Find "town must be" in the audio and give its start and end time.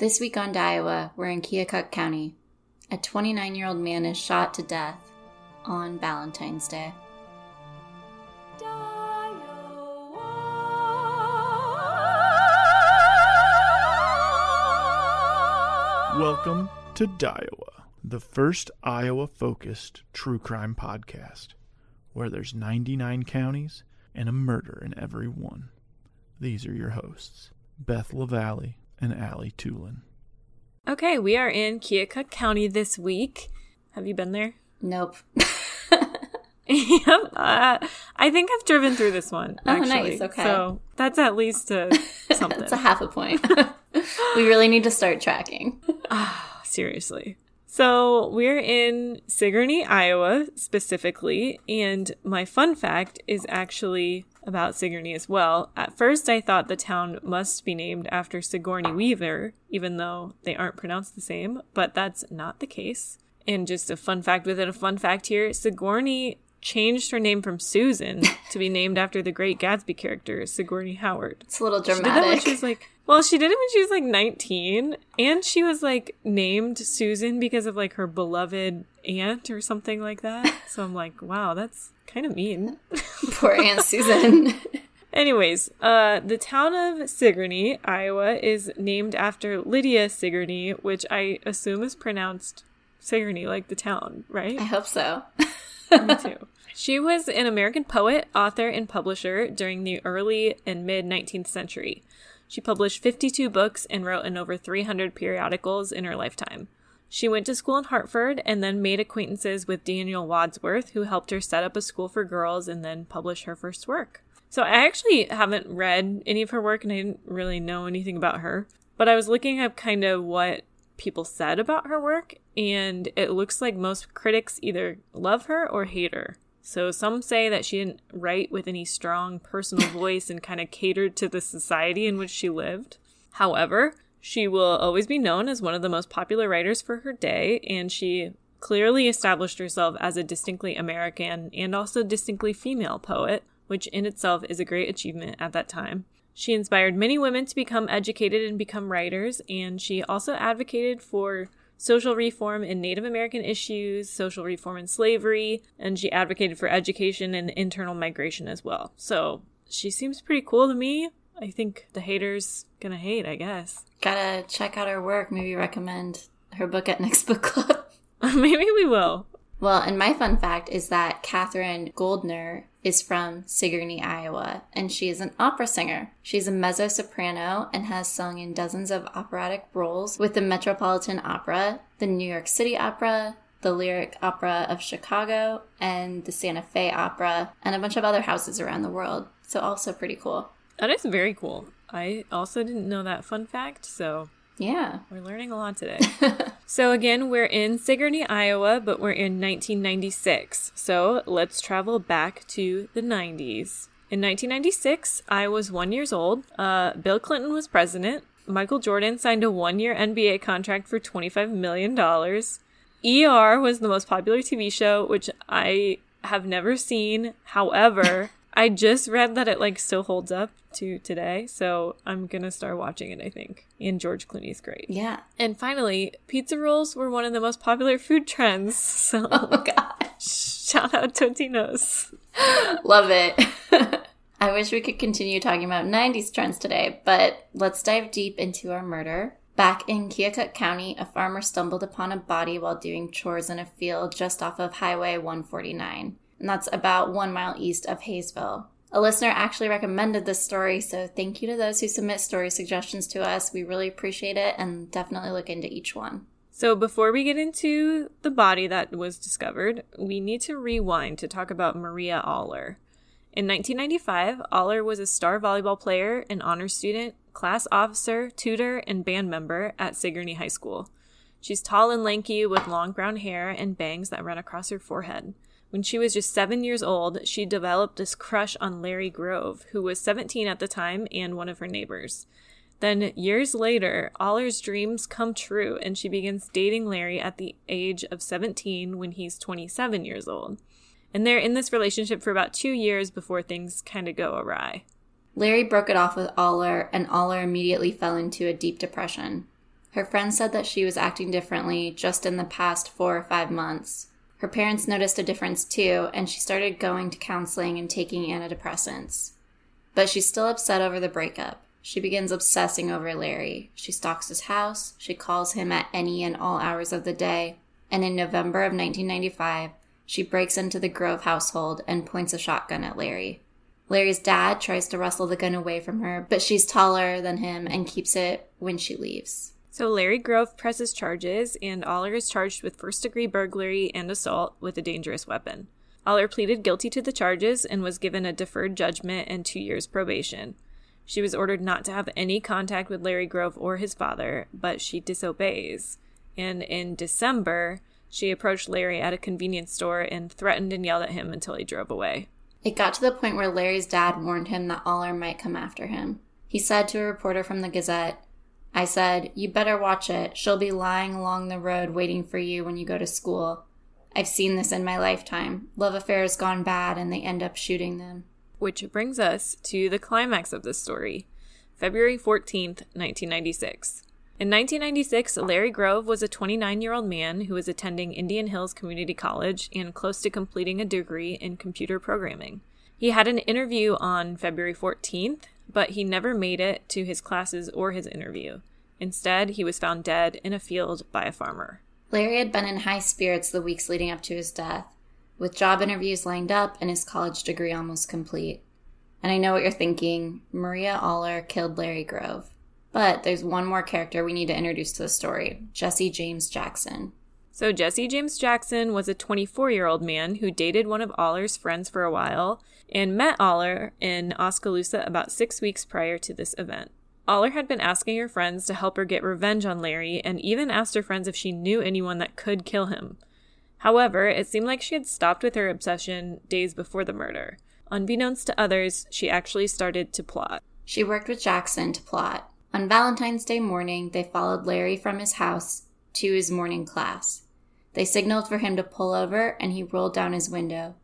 56.76-57.74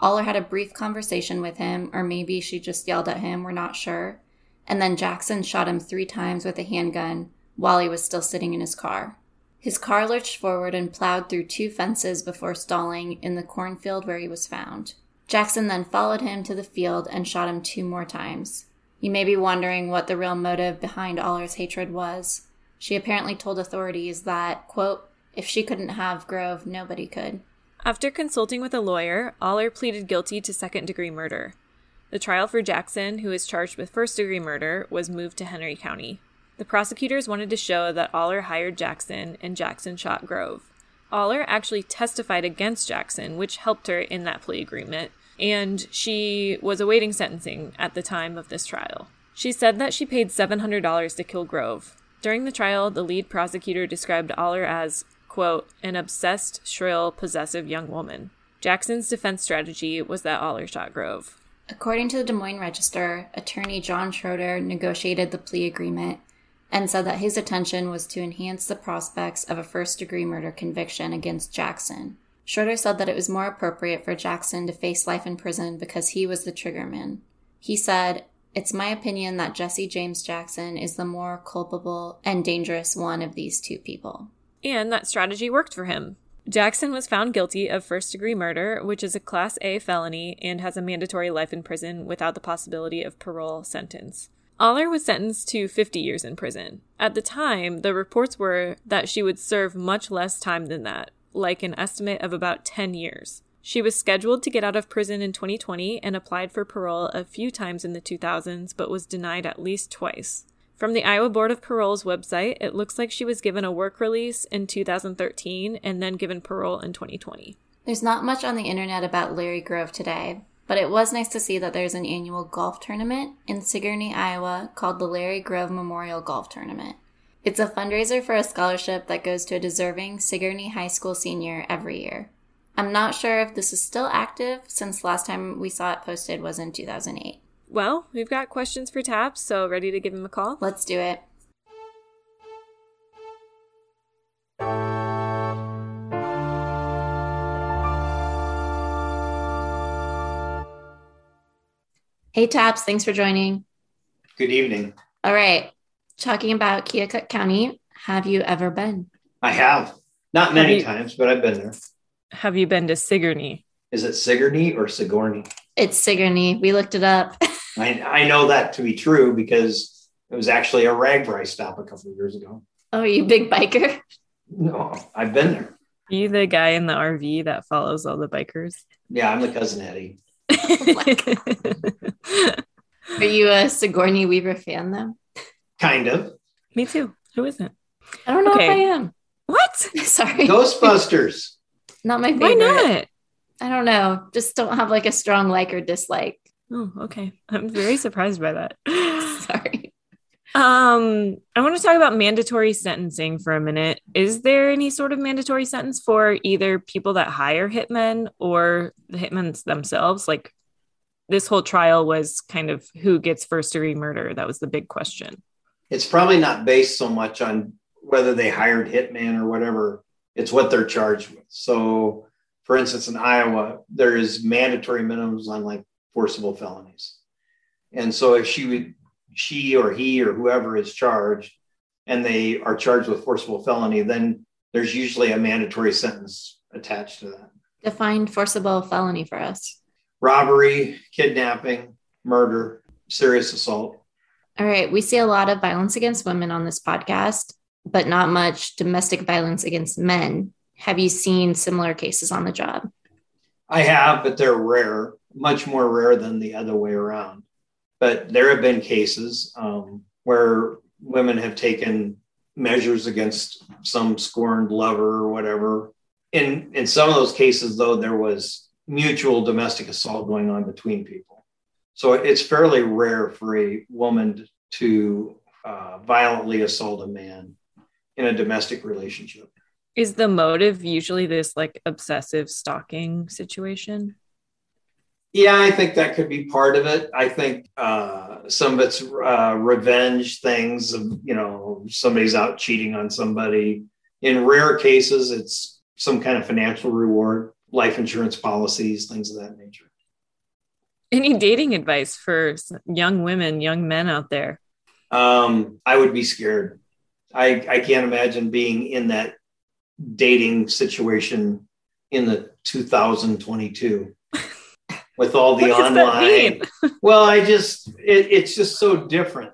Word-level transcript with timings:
Aller 0.00 0.22
had 0.22 0.36
a 0.36 0.40
brief 0.40 0.74
conversation 0.74 1.40
with 1.40 1.58
him, 1.58 1.90
or 1.92 2.02
maybe 2.02 2.40
she 2.40 2.58
just 2.58 2.88
yelled 2.88 3.08
at 3.08 3.20
him, 3.20 3.42
we're 3.42 3.52
not 3.52 3.76
sure. 3.76 4.20
And 4.66 4.80
then 4.82 4.96
Jackson 4.96 5.42
shot 5.42 5.68
him 5.68 5.78
three 5.78 6.06
times 6.06 6.44
with 6.44 6.58
a 6.58 6.62
handgun 6.64 7.30
while 7.56 7.78
he 7.78 7.88
was 7.88 8.02
still 8.04 8.22
sitting 8.22 8.54
in 8.54 8.60
his 8.60 8.74
car. 8.74 9.16
His 9.58 9.78
car 9.78 10.06
lurched 10.06 10.36
forward 10.36 10.74
and 10.74 10.92
plowed 10.92 11.28
through 11.28 11.44
two 11.46 11.70
fences 11.70 12.22
before 12.22 12.54
stalling 12.54 13.22
in 13.22 13.34
the 13.34 13.42
cornfield 13.42 14.06
where 14.06 14.18
he 14.18 14.28
was 14.28 14.46
found. 14.46 14.94
Jackson 15.26 15.68
then 15.68 15.84
followed 15.84 16.20
him 16.20 16.42
to 16.42 16.54
the 16.54 16.64
field 16.64 17.08
and 17.10 17.26
shot 17.26 17.48
him 17.48 17.62
two 17.62 17.84
more 17.84 18.04
times. 18.04 18.66
You 19.00 19.10
may 19.10 19.24
be 19.24 19.36
wondering 19.36 19.88
what 19.88 20.06
the 20.06 20.16
real 20.16 20.34
motive 20.34 20.80
behind 20.80 21.18
Aller's 21.18 21.54
hatred 21.54 21.92
was. 21.92 22.42
She 22.78 22.96
apparently 22.96 23.34
told 23.34 23.58
authorities 23.58 24.22
that, 24.22 24.68
quote, 24.68 25.08
if 25.36 25.46
she 25.46 25.62
couldn't 25.62 25.90
have 25.90 26.26
Grove, 26.26 26.66
nobody 26.66 27.06
could. 27.06 27.40
After 27.84 28.10
consulting 28.10 28.60
with 28.60 28.72
a 28.72 28.80
lawyer, 28.80 29.34
Aller 29.42 29.70
pleaded 29.70 30.06
guilty 30.06 30.40
to 30.40 30.54
second 30.54 30.86
degree 30.86 31.10
murder. 31.10 31.54
The 32.10 32.18
trial 32.18 32.46
for 32.46 32.62
Jackson, 32.62 33.18
who 33.18 33.32
is 33.32 33.46
charged 33.46 33.76
with 33.76 33.90
first 33.90 34.16
degree 34.16 34.40
murder, 34.40 34.86
was 34.88 35.10
moved 35.10 35.36
to 35.38 35.44
Henry 35.44 35.76
County. 35.76 36.20
The 36.56 36.64
prosecutors 36.64 37.28
wanted 37.28 37.50
to 37.50 37.56
show 37.56 37.92
that 37.92 38.14
Aller 38.14 38.42
hired 38.42 38.78
Jackson 38.78 39.36
and 39.42 39.56
Jackson 39.56 39.96
shot 39.96 40.24
Grove. 40.24 40.62
Aller 41.12 41.44
actually 41.48 41.82
testified 41.82 42.44
against 42.44 42.88
Jackson, 42.88 43.36
which 43.36 43.58
helped 43.58 43.88
her 43.88 44.00
in 44.00 44.24
that 44.24 44.42
plea 44.42 44.62
agreement, 44.62 45.10
and 45.38 45.86
she 45.90 46.58
was 46.62 46.80
awaiting 46.80 47.12
sentencing 47.12 47.72
at 47.78 47.94
the 47.94 48.02
time 48.02 48.38
of 48.38 48.48
this 48.48 48.66
trial. 48.66 49.08
She 49.34 49.52
said 49.52 49.78
that 49.78 49.92
she 49.92 50.06
paid 50.06 50.28
$700 50.28 51.16
to 51.16 51.24
kill 51.24 51.44
Grove. 51.44 51.96
During 52.22 52.44
the 52.44 52.52
trial, 52.52 52.90
the 52.90 53.04
lead 53.04 53.28
prosecutor 53.28 53.86
described 53.86 54.32
Aller 54.38 54.64
as, 54.64 55.04
quote, 55.34 55.68
an 55.82 55.96
obsessed, 55.96 56.64
shrill, 56.64 57.10
possessive 57.10 57.66
young 57.66 57.88
woman. 57.88 58.30
Jackson's 58.60 59.08
defense 59.08 59.42
strategy 59.42 60.00
was 60.00 60.22
that 60.22 60.40
Aller 60.40 60.68
shot 60.68 60.94
Grove. 60.94 61.36
According 61.68 62.08
to 62.10 62.18
the 62.18 62.22
Des 62.22 62.32
Moines 62.32 62.60
Register, 62.60 63.28
attorney 63.34 63.80
John 63.80 64.12
Schroeder 64.12 64.60
negotiated 64.60 65.32
the 65.32 65.38
plea 65.38 65.66
agreement 65.66 66.20
and 66.70 66.88
said 66.88 67.04
that 67.06 67.18
his 67.18 67.36
intention 67.36 67.90
was 67.90 68.06
to 68.06 68.22
enhance 68.22 68.68
the 68.68 68.76
prospects 68.76 69.42
of 69.42 69.58
a 69.58 69.64
first 69.64 69.98
degree 69.98 70.24
murder 70.24 70.52
conviction 70.52 71.12
against 71.12 71.52
Jackson. 71.52 72.16
Schroeder 72.44 72.76
said 72.76 72.98
that 72.98 73.08
it 73.08 73.16
was 73.16 73.28
more 73.28 73.46
appropriate 73.46 74.04
for 74.04 74.14
Jackson 74.14 74.68
to 74.68 74.72
face 74.72 75.04
life 75.04 75.26
in 75.26 75.36
prison 75.36 75.78
because 75.78 76.10
he 76.10 76.28
was 76.28 76.44
the 76.44 76.52
triggerman. 76.52 77.18
He 77.58 77.76
said, 77.76 78.24
It's 78.54 78.72
my 78.72 78.86
opinion 78.86 79.36
that 79.38 79.56
Jesse 79.56 79.88
James 79.88 80.22
Jackson 80.22 80.76
is 80.76 80.94
the 80.94 81.04
more 81.04 81.42
culpable 81.44 82.20
and 82.24 82.44
dangerous 82.44 82.94
one 82.94 83.20
of 83.20 83.34
these 83.34 83.60
two 83.60 83.78
people. 83.78 84.28
And 84.64 84.90
that 84.92 85.06
strategy 85.06 85.50
worked 85.50 85.74
for 85.74 85.84
him. 85.84 86.16
Jackson 86.48 86.92
was 86.92 87.06
found 87.06 87.32
guilty 87.32 87.68
of 87.68 87.84
first 87.84 88.12
degree 88.12 88.34
murder, 88.34 88.80
which 88.82 89.02
is 89.02 89.14
a 89.14 89.20
Class 89.20 89.58
A 89.62 89.78
felony 89.78 90.38
and 90.42 90.60
has 90.60 90.76
a 90.76 90.82
mandatory 90.82 91.30
life 91.30 91.52
in 91.52 91.62
prison 91.62 92.04
without 92.04 92.34
the 92.34 92.40
possibility 92.40 93.02
of 93.02 93.18
parole 93.18 93.64
sentence. 93.64 94.28
Aller 94.60 94.88
was 94.88 95.04
sentenced 95.04 95.48
to 95.48 95.68
50 95.68 95.98
years 95.98 96.24
in 96.24 96.36
prison. 96.36 96.80
At 97.00 97.14
the 97.14 97.22
time, 97.22 97.78
the 97.78 97.94
reports 97.94 98.38
were 98.38 98.76
that 98.86 99.08
she 99.08 99.22
would 99.22 99.38
serve 99.38 99.74
much 99.74 100.10
less 100.10 100.38
time 100.38 100.66
than 100.66 100.82
that, 100.84 101.10
like 101.32 101.62
an 101.62 101.78
estimate 101.78 102.20
of 102.20 102.32
about 102.32 102.64
10 102.64 102.94
years. 102.94 103.42
She 103.62 103.80
was 103.80 103.96
scheduled 103.96 104.42
to 104.42 104.50
get 104.50 104.62
out 104.62 104.76
of 104.76 104.90
prison 104.90 105.22
in 105.22 105.32
2020 105.32 106.02
and 106.02 106.14
applied 106.14 106.52
for 106.52 106.66
parole 106.66 107.06
a 107.06 107.24
few 107.24 107.50
times 107.50 107.84
in 107.84 107.94
the 107.94 108.00
2000s, 108.00 108.74
but 108.76 108.90
was 108.90 109.06
denied 109.06 109.46
at 109.46 109.60
least 109.60 109.90
twice. 109.90 110.44
From 110.76 110.92
the 110.92 111.04
Iowa 111.04 111.30
Board 111.30 111.52
of 111.52 111.62
Parole's 111.62 112.02
website, 112.02 112.56
it 112.60 112.74
looks 112.74 112.98
like 112.98 113.12
she 113.12 113.24
was 113.24 113.40
given 113.40 113.64
a 113.64 113.70
work 113.70 114.00
release 114.00 114.44
in 114.46 114.66
2013 114.66 115.78
and 115.82 116.02
then 116.02 116.14
given 116.14 116.40
parole 116.40 116.80
in 116.80 116.92
2020. 116.92 117.56
There's 117.86 118.02
not 118.02 118.24
much 118.24 118.42
on 118.42 118.56
the 118.56 118.64
internet 118.64 119.04
about 119.04 119.36
Larry 119.36 119.60
Grove 119.60 119.92
today, 119.92 120.40
but 120.66 120.78
it 120.78 120.90
was 120.90 121.12
nice 121.12 121.28
to 121.28 121.38
see 121.38 121.58
that 121.58 121.72
there's 121.72 121.94
an 121.94 122.06
annual 122.06 122.44
golf 122.44 122.80
tournament 122.80 123.36
in 123.46 123.60
Sigourney, 123.60 124.12
Iowa 124.12 124.70
called 124.74 124.98
the 124.98 125.06
Larry 125.06 125.40
Grove 125.40 125.70
Memorial 125.70 126.20
Golf 126.20 126.48
Tournament. 126.48 126.96
It's 127.44 127.60
a 127.60 127.66
fundraiser 127.66 128.24
for 128.24 128.34
a 128.34 128.42
scholarship 128.42 129.06
that 129.06 129.22
goes 129.22 129.44
to 129.44 129.56
a 129.56 129.60
deserving 129.60 130.20
Sigourney 130.20 130.70
High 130.70 130.88
School 130.88 131.14
senior 131.14 131.66
every 131.68 132.02
year. 132.02 132.30
I'm 132.76 132.90
not 132.90 133.14
sure 133.14 133.40
if 133.40 133.54
this 133.54 133.72
is 133.72 133.80
still 133.80 134.08
active 134.10 134.62
since 134.66 135.04
last 135.04 135.26
time 135.26 135.60
we 135.60 135.68
saw 135.68 135.92
it 135.92 136.02
posted 136.02 136.42
was 136.42 136.58
in 136.58 136.72
2008. 136.72 137.43
Well, 137.74 138.06
we've 138.12 138.30
got 138.30 138.50
questions 138.50 138.88
for 138.88 139.02
Taps, 139.02 139.40
so 139.40 139.66
ready 139.66 139.90
to 139.90 139.98
give 139.98 140.14
him 140.14 140.24
a 140.24 140.28
call? 140.28 140.58
Let's 140.60 140.84
do 140.84 140.96
it. 141.00 141.20
Hey, 152.30 152.46
Taps, 152.46 152.84
thanks 152.84 153.02
for 153.02 153.12
joining. 153.12 153.64
Good 154.38 154.52
evening. 154.52 154.92
All 155.24 155.34
right 155.34 155.72
talking 156.16 156.52
about 156.52 156.86
Keokuk 156.86 157.28
County. 157.28 157.80
have 158.04 158.24
you 158.24 158.40
ever 158.42 158.70
been? 158.70 159.10
I 159.42 159.50
have. 159.50 159.92
Not 160.32 160.54
many 160.54 160.76
you- 160.76 160.84
times, 160.84 161.16
but 161.16 161.26
I've 161.28 161.42
been 161.42 161.54
there. 161.54 161.72
Have 162.30 162.56
you 162.56 162.68
been 162.68 162.86
to 162.86 162.94
Sigourney? 162.94 163.66
Is 163.90 164.04
it 164.04 164.12
Sigourney 164.12 164.74
or 164.74 164.86
Sigourney? 164.86 165.44
It's 165.74 165.96
Sigourney. 165.98 166.56
We 166.62 166.72
looked 166.72 166.94
it 166.94 167.02
up. 167.02 167.36
I, 167.78 168.00
I 168.02 168.28
know 168.28 168.48
that 168.48 168.74
to 168.74 168.82
be 168.82 168.94
true 168.94 169.34
because 169.34 170.08
it 170.30 170.36
was 170.36 170.48
actually 170.48 170.86
a 170.86 170.92
RAGBRAI 170.94 171.46
stop 171.46 171.78
a 171.78 171.84
couple 171.84 172.10
of 172.10 172.16
years 172.16 172.34
ago. 172.36 172.62
oh, 172.92 173.02
you 173.02 173.24
big 173.24 173.50
biker? 173.50 174.00
No, 174.50 174.94
I've 175.14 175.32
been 175.32 175.52
there. 175.52 175.76
Are 176.10 176.14
you 176.14 176.28
the 176.28 176.46
guy 176.46 176.70
in 176.70 176.86
the 176.86 176.92
RV 176.94 177.44
that 177.46 177.66
follows 177.66 178.04
all 178.06 178.16
the 178.18 178.28
bikers? 178.28 178.74
Yeah, 179.08 179.30
I'm 179.32 179.40
the 179.40 179.50
cousin 179.52 179.82
Eddie. 179.82 180.18
Are 183.18 183.24
you 183.24 183.50
a 183.50 183.68
Sigourney 183.68 184.26
Weaver 184.26 184.54
fan 184.54 184.90
though? 184.90 185.16
Kind 185.78 186.08
of. 186.08 186.34
Me 186.74 186.86
too. 186.86 187.14
Who 187.34 187.44
isn't? 187.44 187.72
I 188.26 188.32
don't 188.32 188.44
know 188.44 188.54
Okay. 188.54 188.64
if 188.66 188.70
I 188.70 188.94
am. 188.94 189.12
What? 189.46 189.76
Sorry. 189.76 190.46
Ghostbusters. 190.48 191.50
Not 192.02 192.20
my 192.20 192.32
favorite. 192.32 192.42
Why 192.42 192.54
not? 192.54 193.06
I 193.60 193.68
don't 193.68 193.84
know. 193.84 194.28
Just 194.32 194.56
don't 194.56 194.76
have 194.76 194.90
like 194.90 195.06
a 195.06 195.12
strong 195.12 195.48
like 195.48 195.72
or 195.74 195.80
dislike. 195.80 196.38
Oh, 196.74 196.92
okay. 197.02 197.32
I'm 197.48 197.68
very 197.68 197.96
surprised 197.96 198.40
by 198.40 198.52
that. 198.54 198.76
Sorry. 198.86 199.92
Um, 200.56 201.36
I 201.54 201.60
want 201.60 201.76
to 201.76 201.82
talk 201.82 201.94
about 201.94 202.16
mandatory 202.16 202.72
sentencing 202.72 203.38
for 203.38 203.52
a 203.54 203.60
minute. 203.60 204.00
Is 204.12 204.42
there 204.42 204.70
any 204.70 204.90
sort 204.90 205.12
of 205.12 205.20
mandatory 205.20 205.66
sentence 205.66 206.00
for 206.00 206.36
either 206.42 206.80
people 206.80 207.14
that 207.14 207.28
hire 207.28 207.70
hitmen 207.70 208.28
or 208.40 208.92
the 209.08 209.18
hitmen 209.18 209.62
themselves? 209.62 210.26
Like 210.26 210.52
this 211.28 211.46
whole 211.46 211.62
trial 211.62 212.06
was 212.06 212.40
kind 212.40 212.70
of 212.70 212.84
who 213.00 213.20
gets 213.20 213.44
first 213.44 213.72
degree 213.72 213.94
murder. 213.94 214.34
That 214.34 214.48
was 214.48 214.58
the 214.58 214.66
big 214.66 214.88
question. 214.88 215.42
It's 215.90 216.06
probably 216.06 216.38
not 216.38 216.64
based 216.64 216.98
so 216.98 217.08
much 217.08 217.40
on 217.40 217.74
whether 218.02 218.34
they 218.34 218.50
hired 218.50 218.88
hitman 218.88 219.38
or 219.38 219.46
whatever. 219.46 220.02
It's 220.34 220.52
what 220.52 220.70
they're 220.70 220.86
charged 220.86 221.30
with. 221.30 221.44
So, 221.48 222.26
for 222.64 222.76
instance, 222.76 223.06
in 223.06 223.16
Iowa, 223.16 223.80
there 223.88 224.16
is 224.16 224.42
mandatory 224.42 225.02
minimums 225.02 225.46
on 225.46 225.62
like 225.62 225.84
forcible 226.14 226.54
felonies. 226.54 227.16
And 227.92 228.14
so, 228.14 228.34
if 228.34 228.46
she 228.46 228.66
would, 228.66 228.94
she 229.34 229.76
or 229.76 229.92
he 229.92 230.22
or 230.22 230.32
whoever 230.32 230.76
is 230.76 230.94
charged, 230.94 231.52
and 232.06 232.24
they 232.24 232.60
are 232.60 232.76
charged 232.76 233.08
with 233.08 233.24
forcible 233.24 233.62
felony, 233.62 234.02
then 234.02 234.46
there's 234.72 234.94
usually 234.94 235.32
a 235.32 235.38
mandatory 235.38 235.92
sentence 235.92 236.58
attached 236.72 237.20
to 237.20 237.26
that. 237.26 237.50
Define 237.82 238.26
forcible 238.26 238.82
felony 238.82 239.24
for 239.24 239.38
us. 239.38 239.80
Robbery, 240.20 241.00
kidnapping, 241.12 241.96
murder, 242.24 242.82
serious 243.08 243.52
assault. 243.52 244.02
All 244.58 244.66
right. 244.66 244.90
We 244.90 245.00
see 245.00 245.18
a 245.18 245.26
lot 245.26 245.48
of 245.48 245.60
violence 245.60 245.96
against 245.96 246.24
women 246.24 246.50
on 246.50 246.64
this 246.64 246.80
podcast, 246.80 247.54
but 247.84 248.06
not 248.06 248.28
much 248.28 248.76
domestic 248.76 249.22
violence 249.22 249.64
against 249.64 249.98
men. 249.98 250.52
Have 250.76 250.98
you 250.98 251.08
seen 251.08 251.54
similar 251.54 251.94
cases 251.94 252.32
on 252.32 252.44
the 252.44 252.52
job? 252.52 252.90
I 253.68 253.82
have, 253.82 254.22
but 254.22 254.36
they're 254.36 254.54
rare, 254.54 255.14
much 255.34 255.66
more 255.66 255.88
rare 255.88 256.16
than 256.16 256.38
the 256.38 256.54
other 256.54 256.74
way 256.74 256.92
around. 256.92 257.42
But 258.00 258.32
there 258.32 258.50
have 258.50 258.60
been 258.60 258.80
cases 258.80 259.52
um, 259.56 260.04
where 260.24 260.76
women 261.00 261.38
have 261.38 261.54
taken 261.54 262.18
measures 262.56 263.06
against 263.06 263.64
some 263.82 264.18
scorned 264.18 264.70
lover 264.70 265.24
or 265.24 265.28
whatever. 265.28 265.92
In 266.32 266.70
in 266.74 266.86
some 266.86 267.08
of 267.08 267.14
those 267.14 267.32
cases, 267.32 267.76
though, 267.76 267.96
there 267.96 268.16
was 268.16 268.68
mutual 268.86 269.42
domestic 269.44 269.88
assault 269.88 270.26
going 270.26 270.50
on 270.50 270.64
between 270.64 271.04
people. 271.04 271.46
So 271.94 272.12
it's 272.14 272.42
fairly 272.42 272.82
rare 272.82 273.30
for 273.30 273.56
a 273.56 273.86
woman 273.88 274.46
to 274.72 275.36
uh, 275.64 275.98
violently 275.98 276.62
assault 276.62 277.02
a 277.02 277.06
man 277.06 277.54
in 278.16 278.26
a 278.26 278.32
domestic 278.32 278.84
relationship. 278.84 279.48
Is 279.96 280.14
the 280.14 280.28
motive 280.28 280.84
usually 280.84 281.26
this 281.26 281.56
like 281.56 281.80
obsessive 281.86 282.50
stalking 282.50 283.28
situation? 283.28 284.16
Yeah, 285.34 285.60
I 285.60 285.72
think 285.72 285.96
that 285.96 286.14
could 286.14 286.28
be 286.28 286.44
part 286.44 286.76
of 286.76 286.86
it. 286.86 287.10
I 287.12 287.28
think 287.28 287.68
uh, 287.76 288.48
some 288.48 288.74
of 288.74 288.80
it's 288.80 289.02
uh, 289.02 289.56
revenge 289.58 290.40
things 290.40 290.92
of, 290.92 291.02
you 291.24 291.34
know, 291.34 291.84
somebody's 291.88 292.36
out 292.36 292.56
cheating 292.56 292.94
on 292.94 293.10
somebody. 293.10 293.82
In 294.22 294.44
rare 294.44 294.78
cases, 294.78 295.32
it's 295.32 295.80
some 295.96 296.20
kind 296.20 296.38
of 296.38 296.46
financial 296.46 296.92
reward, 296.92 297.52
life 297.72 297.98
insurance 297.98 298.36
policies, 298.36 299.08
things 299.08 299.34
of 299.34 299.42
that 299.42 299.58
nature. 299.58 299.90
Any 301.10 301.36
dating 301.36 301.74
advice 301.74 302.14
for 302.14 302.54
young 302.86 303.24
women, 303.24 303.60
young 303.60 303.88
men 303.88 304.08
out 304.08 304.30
there? 304.30 304.60
Um, 305.10 305.80
I 305.84 305.96
would 305.96 306.14
be 306.14 306.22
scared. 306.22 306.78
I, 307.34 307.66
I 307.68 307.80
can't 307.80 308.06
imagine 308.06 308.50
being 308.50 308.86
in 308.86 309.08
that 309.08 309.34
dating 310.14 310.68
situation 310.68 311.66
in 312.12 312.26
the 312.26 312.52
2022 312.62 314.14
with 315.16 315.34
all 315.34 315.56
the 315.56 315.68
What 315.68 315.92
online. 315.92 316.62
well, 317.02 317.24
I 317.24 317.44
just 317.44 317.88
it, 317.98 318.28
it's 318.30 318.54
just 318.54 318.78
so 318.78 319.06
different 319.06 319.52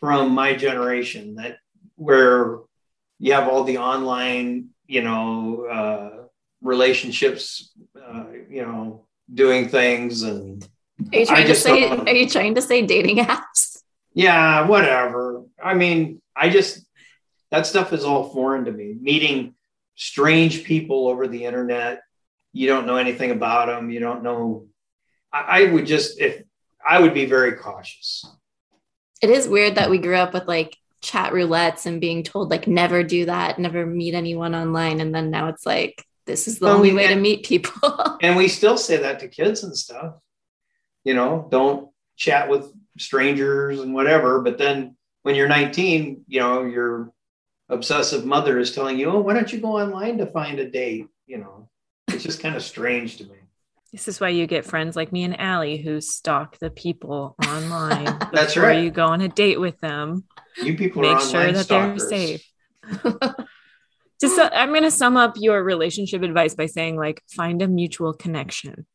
from 0.00 0.32
my 0.32 0.54
generation 0.54 1.36
that 1.36 1.58
where 1.96 2.58
you 3.18 3.32
have 3.32 3.48
all 3.48 3.64
the 3.64 3.78
online, 3.78 4.68
you 4.86 5.02
know, 5.02 5.66
uh, 5.66 6.24
relationships, 6.62 7.72
uh, 8.00 8.24
you 8.50 8.62
know, 8.62 9.06
doing 9.32 9.68
things 9.68 10.22
and 10.22 10.66
Are 11.12 11.18
you 11.20 11.26
trying 11.26 11.46
to 11.46 11.54
say 11.54 11.88
are 11.88 12.14
you 12.14 12.28
trying 12.28 12.54
to 12.54 12.62
say 12.62 12.82
dating 12.86 13.18
apps? 13.18 13.82
yeah, 14.14 14.66
whatever. 14.66 15.44
I 15.62 15.74
mean, 15.74 16.20
I 16.36 16.48
just 16.48 16.84
that 17.50 17.66
stuff 17.66 17.92
is 17.92 18.04
all 18.04 18.30
foreign 18.30 18.64
to 18.64 18.72
me. 18.72 18.96
Meeting 19.00 19.54
strange 19.94 20.64
people 20.64 21.08
over 21.08 21.28
the 21.28 21.44
internet, 21.44 22.02
you 22.54 22.68
don't 22.68 22.86
know 22.86 22.96
anything 22.96 23.32
about 23.32 23.66
them. 23.66 23.90
You 23.90 24.00
don't 24.00 24.22
know. 24.22 24.68
I, 25.32 25.40
I 25.62 25.72
would 25.72 25.84
just 25.84 26.18
if 26.20 26.42
I 26.86 27.00
would 27.00 27.12
be 27.12 27.26
very 27.26 27.52
cautious. 27.52 28.24
It 29.20 29.28
is 29.28 29.48
weird 29.48 29.74
that 29.74 29.90
we 29.90 29.98
grew 29.98 30.16
up 30.16 30.32
with 30.32 30.46
like 30.46 30.76
chat 31.02 31.32
roulettes 31.32 31.84
and 31.84 32.00
being 32.00 32.22
told 32.22 32.50
like 32.50 32.66
never 32.66 33.02
do 33.02 33.26
that, 33.26 33.58
never 33.58 33.84
meet 33.84 34.14
anyone 34.14 34.54
online, 34.54 35.00
and 35.00 35.14
then 35.14 35.30
now 35.30 35.48
it's 35.48 35.66
like 35.66 36.02
this 36.26 36.46
is 36.48 36.60
the 36.60 36.66
Well, 36.66 36.76
only 36.76 36.94
way 36.94 37.08
to 37.08 37.16
meet 37.16 37.44
people. 37.44 38.16
And 38.22 38.36
we 38.36 38.48
still 38.48 38.78
say 38.78 38.98
that 38.98 39.18
to 39.20 39.28
kids 39.28 39.64
and 39.64 39.76
stuff. 39.76 40.14
You 41.02 41.12
know, 41.12 41.46
don't 41.50 41.90
chat 42.16 42.48
with 42.48 42.72
strangers 42.98 43.80
and 43.80 43.92
whatever. 43.92 44.40
But 44.40 44.56
then 44.56 44.96
when 45.22 45.34
you're 45.34 45.48
19, 45.48 46.24
you 46.26 46.40
know, 46.40 46.62
your 46.62 47.12
obsessive 47.68 48.24
mother 48.24 48.58
is 48.58 48.72
telling 48.72 48.98
you, 48.98 49.10
oh, 49.10 49.20
why 49.20 49.34
don't 49.34 49.52
you 49.52 49.60
go 49.60 49.78
online 49.78 50.18
to 50.18 50.26
find 50.26 50.58
a 50.60 50.70
date? 50.70 51.08
You 51.26 51.38
know, 51.38 51.68
it's 52.08 52.22
just 52.22 52.40
kind 52.40 52.56
of 52.56 52.62
strange 52.62 53.18
to 53.18 53.24
me. 53.24 53.36
This 53.92 54.08
is 54.08 54.20
why 54.20 54.30
you 54.30 54.48
get 54.48 54.64
friends 54.64 54.96
like 54.96 55.12
me 55.12 55.22
and 55.22 55.38
Allie 55.38 55.76
who 55.76 56.00
stalk 56.00 56.58
the 56.58 56.68
people 56.68 57.36
online. 57.46 58.04
That's 58.32 58.54
before 58.54 58.70
right. 58.70 58.82
you 58.82 58.90
go 58.90 59.06
on 59.06 59.20
a 59.20 59.28
date 59.28 59.60
with 59.60 59.78
them. 59.80 60.24
You 60.60 60.76
people 60.76 61.02
Make 61.02 61.12
are 61.12 61.20
sure 61.20 61.52
that 61.52 61.68
they're 61.68 61.98
safe. 61.98 62.44
Just, 64.20 64.34
so, 64.36 64.48
I'm 64.52 64.70
going 64.70 64.82
to 64.82 64.90
sum 64.90 65.16
up 65.16 65.34
your 65.36 65.62
relationship 65.62 66.22
advice 66.22 66.54
by 66.54 66.66
saying, 66.66 66.96
like, 66.96 67.22
find 67.28 67.62
a 67.62 67.68
mutual 67.68 68.12
connection. 68.12 68.86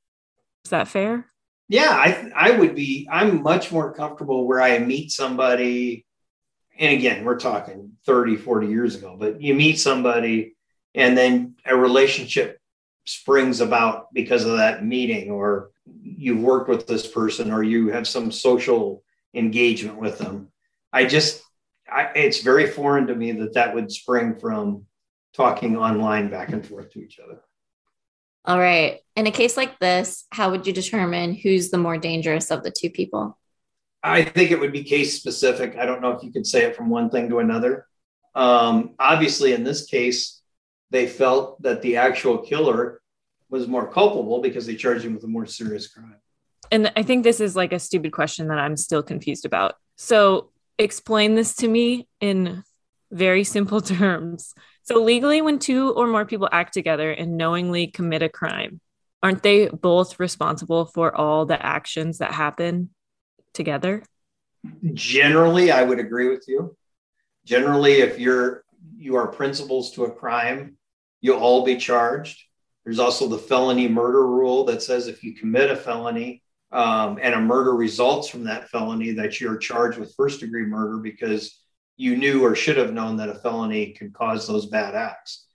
Is 0.65 0.71
that 0.71 0.87
fair? 0.89 1.25
Yeah, 1.69 1.91
I 1.91 2.31
I 2.35 2.51
would 2.59 2.75
be. 2.75 3.07
I'm 3.11 3.41
much 3.41 3.71
more 3.71 3.93
comfortable 3.93 4.47
where 4.47 4.61
I 4.61 4.79
meet 4.79 5.11
somebody, 5.11 6.05
and 6.77 6.93
again, 6.93 7.23
we're 7.23 7.39
talking 7.39 7.91
30, 8.05 8.37
40 8.37 8.67
years 8.67 8.95
ago. 8.95 9.15
But 9.17 9.41
you 9.41 9.53
meet 9.53 9.79
somebody, 9.79 10.55
and 10.95 11.17
then 11.17 11.55
a 11.65 11.75
relationship 11.75 12.58
springs 13.09 13.59
about 13.59 14.13
because 14.13 14.45
of 14.45 14.57
that 14.57 14.85
meeting, 14.85 15.31
or 15.31 15.71
you've 16.03 16.41
worked 16.41 16.69
with 16.69 16.85
this 16.85 17.07
person, 17.07 17.51
or 17.51 17.63
you 17.63 17.89
have 17.89 18.07
some 18.07 18.31
social 18.31 19.03
engagement 19.33 19.99
with 19.99 20.19
them. 20.19 20.49
I 20.93 21.05
just, 21.05 21.41
I, 21.91 22.03
it's 22.15 22.41
very 22.41 22.67
foreign 22.67 23.07
to 23.07 23.15
me 23.15 23.31
that 23.31 23.55
that 23.55 23.73
would 23.73 23.91
spring 23.91 24.35
from 24.35 24.85
talking 25.33 25.75
online 25.75 26.29
back 26.29 26.49
and 26.49 26.65
forth 26.65 26.91
to 26.91 26.99
each 26.99 27.19
other. 27.19 27.39
All 28.45 28.59
right. 28.59 28.99
In 29.15 29.25
a 29.25 29.31
case 29.31 29.57
like 29.57 29.79
this, 29.79 30.25
how 30.31 30.51
would 30.51 30.67
you 30.67 30.73
determine 30.73 31.33
who's 31.33 31.71
the 31.71 31.77
more 31.77 31.97
dangerous 31.97 32.51
of 32.51 32.63
the 32.63 32.71
two 32.71 32.89
people? 32.89 33.37
I 34.03 34.23
think 34.23 34.51
it 34.51 34.59
would 34.59 34.71
be 34.71 34.83
case 34.83 35.17
specific. 35.17 35.77
I 35.77 35.85
don't 35.85 36.01
know 36.01 36.11
if 36.11 36.23
you 36.23 36.31
could 36.31 36.47
say 36.47 36.63
it 36.63 36.75
from 36.75 36.89
one 36.89 37.09
thing 37.09 37.29
to 37.29 37.39
another. 37.39 37.87
Um, 38.35 38.95
obviously, 38.99 39.53
in 39.53 39.63
this 39.63 39.85
case, 39.85 40.38
they 40.91 41.07
felt 41.07 41.61
that 41.61 41.81
the 41.81 41.97
actual 41.97 42.39
killer 42.39 43.01
was 43.49 43.67
more 43.67 43.91
culpable 43.91 44.41
because 44.41 44.65
they 44.65 44.75
charged 44.75 45.05
him 45.05 45.13
with 45.13 45.23
a 45.23 45.27
more 45.27 45.45
serious 45.45 45.87
crime. 45.87 46.15
And 46.71 46.91
I 46.95 47.03
think 47.03 47.23
this 47.23 47.39
is 47.39 47.55
like 47.55 47.73
a 47.73 47.79
stupid 47.79 48.11
question 48.11 48.47
that 48.47 48.59
I'm 48.59 48.77
still 48.77 49.01
confused 49.01 49.45
about. 49.45 49.75
So, 49.95 50.51
explain 50.77 51.35
this 51.35 51.55
to 51.57 51.67
me 51.67 52.07
in 52.21 52.63
very 53.11 53.43
simple 53.43 53.81
terms. 53.99 54.53
So, 54.83 55.01
legally, 55.01 55.41
when 55.41 55.59
two 55.59 55.91
or 55.93 56.07
more 56.07 56.25
people 56.25 56.49
act 56.51 56.73
together 56.73 57.11
and 57.11 57.37
knowingly 57.37 57.87
commit 57.87 58.21
a 58.21 58.29
crime, 58.29 58.81
aren't 59.23 59.43
they 59.43 59.67
both 59.67 60.19
responsible 60.19 60.85
for 60.85 61.15
all 61.15 61.45
the 61.45 61.63
actions 61.63 62.19
that 62.19 62.31
happen 62.31 62.91
together? 63.53 64.03
Generally, 64.93 65.71
I 65.71 65.83
would 65.83 65.99
agree 65.99 66.29
with 66.29 66.45
you. 66.47 66.75
Generally, 67.45 68.01
if 68.01 68.19
you're 68.19 68.63
you 68.97 69.15
are 69.15 69.27
principals 69.27 69.91
to 69.91 70.05
a 70.05 70.11
crime, 70.11 70.77
you'll 71.21 71.39
all 71.39 71.65
be 71.65 71.77
charged. 71.77 72.43
There's 72.83 72.99
also 72.99 73.27
the 73.27 73.37
felony 73.37 73.87
murder 73.87 74.25
rule 74.25 74.65
that 74.65 74.81
says 74.81 75.07
if 75.07 75.23
you 75.23 75.35
commit 75.35 75.69
a 75.69 75.75
felony 75.75 76.41
um, 76.71 77.19
and 77.21 77.33
a 77.33 77.41
murder 77.41 77.75
results 77.75 78.29
from 78.29 78.45
that 78.45 78.69
felony, 78.69 79.11
that 79.11 79.39
you're 79.39 79.57
charged 79.57 79.97
with 79.97 80.15
first 80.15 80.39
degree 80.39 80.65
murder 80.65 80.97
because 80.97 81.59
you 81.97 82.15
knew 82.15 82.43
or 82.43 82.55
should 82.55 82.77
have 82.77 82.93
known 82.93 83.17
that 83.17 83.29
a 83.29 83.35
felony 83.35 83.91
could 83.91 84.13
cause 84.13 84.47
those 84.47 84.67
bad 84.67 84.95
acts. 84.95 85.45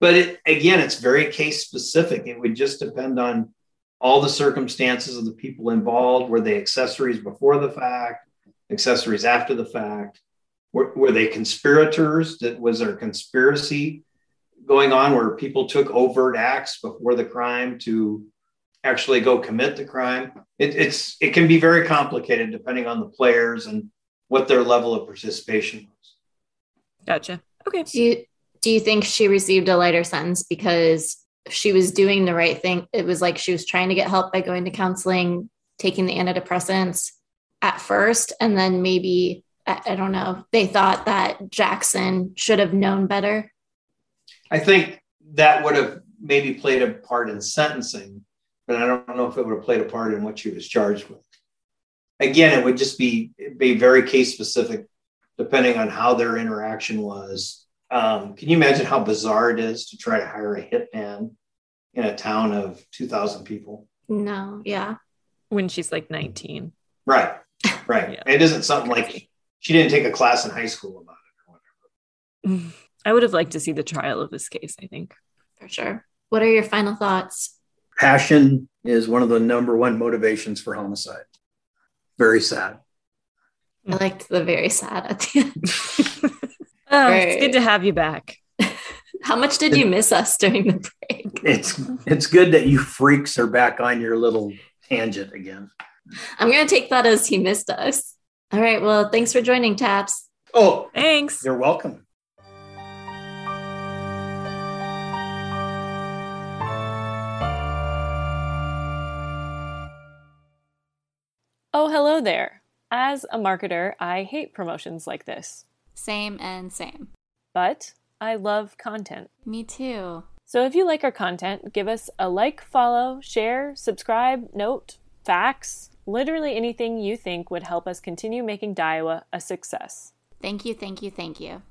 But 0.00 0.14
it, 0.14 0.40
again, 0.46 0.80
it's 0.80 0.98
very 0.98 1.30
case 1.30 1.64
specific. 1.64 2.26
It 2.26 2.40
would 2.40 2.56
just 2.56 2.80
depend 2.80 3.20
on 3.20 3.52
all 4.00 4.22
the 4.22 4.28
circumstances 4.28 5.18
of 5.18 5.26
the 5.26 5.32
people 5.32 5.70
involved. 5.70 6.30
Were 6.30 6.40
they 6.40 6.56
accessories 6.56 7.18
before 7.18 7.58
the 7.58 7.70
fact, 7.70 8.28
accessories 8.72 9.26
after 9.26 9.54
the 9.54 9.66
fact? 9.66 10.20
Were, 10.72 10.94
were 10.94 11.12
they 11.12 11.26
conspirators? 11.26 12.38
That 12.38 12.58
was 12.58 12.78
there 12.78 12.96
conspiracy 12.96 14.04
going 14.70 14.92
on 14.92 15.16
where 15.16 15.34
people 15.34 15.66
took 15.66 15.90
overt 15.90 16.36
acts 16.36 16.78
before 16.78 17.16
the 17.16 17.24
crime 17.24 17.76
to 17.76 18.24
actually 18.84 19.20
go 19.20 19.36
commit 19.36 19.74
the 19.74 19.84
crime? 19.84 20.30
It, 20.60 20.76
it's 20.76 21.16
it 21.20 21.34
can 21.34 21.48
be 21.48 21.58
very 21.58 21.88
complicated 21.88 22.52
depending 22.52 22.86
on 22.86 23.00
the 23.00 23.08
players 23.08 23.66
and 23.66 23.90
what 24.28 24.46
their 24.46 24.62
level 24.62 24.94
of 24.94 25.06
participation 25.06 25.88
was. 25.88 26.14
Gotcha. 27.04 27.42
Okay. 27.66 27.82
Do 27.82 28.00
you 28.00 28.24
do 28.60 28.70
you 28.70 28.78
think 28.78 29.02
she 29.02 29.26
received 29.26 29.68
a 29.68 29.76
lighter 29.76 30.04
sentence 30.04 30.44
because 30.44 31.16
she 31.48 31.72
was 31.72 31.90
doing 31.90 32.24
the 32.24 32.34
right 32.34 32.62
thing? 32.62 32.86
It 32.92 33.04
was 33.04 33.20
like 33.20 33.38
she 33.38 33.50
was 33.50 33.66
trying 33.66 33.88
to 33.88 33.96
get 33.96 34.08
help 34.08 34.32
by 34.32 34.40
going 34.40 34.66
to 34.66 34.70
counseling, 34.70 35.50
taking 35.78 36.06
the 36.06 36.14
antidepressants 36.14 37.10
at 37.60 37.80
first, 37.80 38.32
and 38.40 38.56
then 38.56 38.82
maybe 38.82 39.42
I, 39.66 39.80
I 39.84 39.96
don't 39.96 40.12
know. 40.12 40.44
They 40.52 40.68
thought 40.68 41.06
that 41.06 41.50
Jackson 41.50 42.34
should 42.36 42.60
have 42.60 42.72
known 42.72 43.08
better. 43.08 43.50
I 44.50 44.58
think 44.58 45.00
that 45.34 45.64
would 45.64 45.76
have 45.76 46.00
maybe 46.20 46.54
played 46.54 46.82
a 46.82 46.92
part 46.92 47.30
in 47.30 47.40
sentencing, 47.40 48.24
but 48.66 48.76
I 48.76 48.86
don't 48.86 49.16
know 49.16 49.26
if 49.26 49.36
it 49.36 49.46
would 49.46 49.54
have 49.54 49.64
played 49.64 49.80
a 49.80 49.84
part 49.84 50.12
in 50.14 50.22
what 50.22 50.38
she 50.38 50.50
was 50.50 50.68
charged 50.68 51.08
with. 51.08 51.24
Again, 52.18 52.58
it 52.58 52.64
would 52.64 52.76
just 52.76 52.98
be 52.98 53.30
be 53.56 53.78
very 53.78 54.02
case 54.02 54.34
specific, 54.34 54.86
depending 55.38 55.78
on 55.78 55.88
how 55.88 56.14
their 56.14 56.36
interaction 56.36 57.00
was. 57.00 57.66
Um, 57.90 58.34
can 58.34 58.48
you 58.48 58.56
imagine 58.56 58.86
how 58.86 59.02
bizarre 59.02 59.50
it 59.50 59.58
is 59.58 59.88
to 59.90 59.96
try 59.96 60.20
to 60.20 60.26
hire 60.26 60.54
a 60.54 60.62
hitman 60.62 61.32
in 61.94 62.04
a 62.04 62.14
town 62.16 62.52
of 62.52 62.84
two 62.90 63.08
thousand 63.08 63.44
people? 63.44 63.86
No, 64.08 64.60
yeah. 64.64 64.96
When 65.48 65.68
she's 65.68 65.90
like 65.90 66.10
19. 66.10 66.72
Right, 67.06 67.34
right. 67.86 68.10
Yeah. 68.12 68.22
It 68.26 68.42
isn't 68.42 68.62
something 68.62 68.90
like 68.90 69.28
she 69.60 69.72
didn't 69.72 69.90
take 69.90 70.04
a 70.04 70.10
class 70.10 70.44
in 70.44 70.50
high 70.50 70.66
school 70.66 71.00
about 71.00 71.16
it 71.16 71.48
or 71.48 71.60
whatever. 72.42 72.72
I 73.04 73.12
would 73.12 73.22
have 73.22 73.32
liked 73.32 73.52
to 73.52 73.60
see 73.60 73.72
the 73.72 73.82
trial 73.82 74.20
of 74.20 74.30
this 74.30 74.48
case, 74.48 74.76
I 74.82 74.86
think. 74.86 75.14
For 75.58 75.68
sure. 75.68 76.04
What 76.28 76.42
are 76.42 76.50
your 76.50 76.62
final 76.62 76.94
thoughts? 76.94 77.56
Passion 77.98 78.68
is 78.84 79.08
one 79.08 79.22
of 79.22 79.28
the 79.28 79.40
number 79.40 79.76
one 79.76 79.98
motivations 79.98 80.60
for 80.60 80.74
homicide. 80.74 81.24
Very 82.18 82.40
sad. 82.40 82.78
I 83.88 83.96
liked 83.96 84.28
the 84.28 84.44
very 84.44 84.68
sad 84.68 85.06
at 85.06 85.20
the 85.20 85.40
end. 85.40 86.30
Oh, 86.92 87.08
Right. 87.08 87.28
It's 87.28 87.40
good 87.40 87.52
to 87.52 87.60
have 87.60 87.84
you 87.84 87.92
back. 87.92 88.36
How 89.22 89.36
much 89.36 89.58
did 89.58 89.76
you 89.76 89.86
miss 89.86 90.10
us 90.10 90.36
during 90.36 90.66
the 90.66 90.90
break? 91.08 91.40
It's 91.44 91.80
it's 92.04 92.26
good 92.26 92.50
that 92.50 92.66
you 92.66 92.78
freaks 92.80 93.38
are 93.38 93.46
back 93.46 93.78
on 93.78 94.00
your 94.00 94.16
little 94.16 94.52
tangent 94.88 95.32
again. 95.32 95.70
I'm 96.40 96.50
going 96.50 96.66
to 96.66 96.74
take 96.74 96.90
that 96.90 97.06
as 97.06 97.28
he 97.28 97.38
missed 97.38 97.70
us. 97.70 98.16
All 98.50 98.60
right. 98.60 98.82
Well, 98.82 99.08
thanks 99.08 99.32
for 99.32 99.40
joining, 99.40 99.76
Taps. 99.76 100.28
Oh, 100.52 100.90
Thanks. 100.92 101.44
you're 101.44 101.56
welcome. 101.56 102.06
Oh, 111.82 111.88
hello 111.88 112.20
there. 112.20 112.60
As 112.90 113.24
a 113.32 113.38
marketer, 113.38 113.94
I 113.98 114.24
hate 114.24 114.52
promotions 114.52 115.06
like 115.06 115.24
this, 115.24 115.64
Same 115.94 116.36
and 116.38 116.70
same. 116.70 117.08
but 117.54 117.94
I 118.20 118.34
love 118.34 118.76
content. 118.76 119.30
Me 119.46 119.64
too. 119.64 120.24
So 120.44 120.66
if 120.66 120.74
you 120.74 120.84
like 120.84 121.04
our 121.04 121.10
content, 121.10 121.72
give 121.72 121.88
us 121.88 122.10
a 122.18 122.28
like, 122.28 122.60
follow, 122.60 123.18
share, 123.22 123.72
subscribe, 123.76 124.50
note, 124.52 124.98
fax, 125.24 125.88
literally 126.04 126.54
anything 126.54 126.98
you 126.98 127.16
think 127.16 127.50
would 127.50 127.62
help 127.62 127.88
us 127.88 127.98
continue 127.98 128.42
making 128.42 128.74
DIEOWA 128.74 129.22
a 129.32 129.40
success. 129.40 130.12
Thank 130.42 130.66
you, 130.66 130.74
thank 130.74 131.00
you, 131.00 131.10
thank 131.10 131.40
you. 131.40 131.62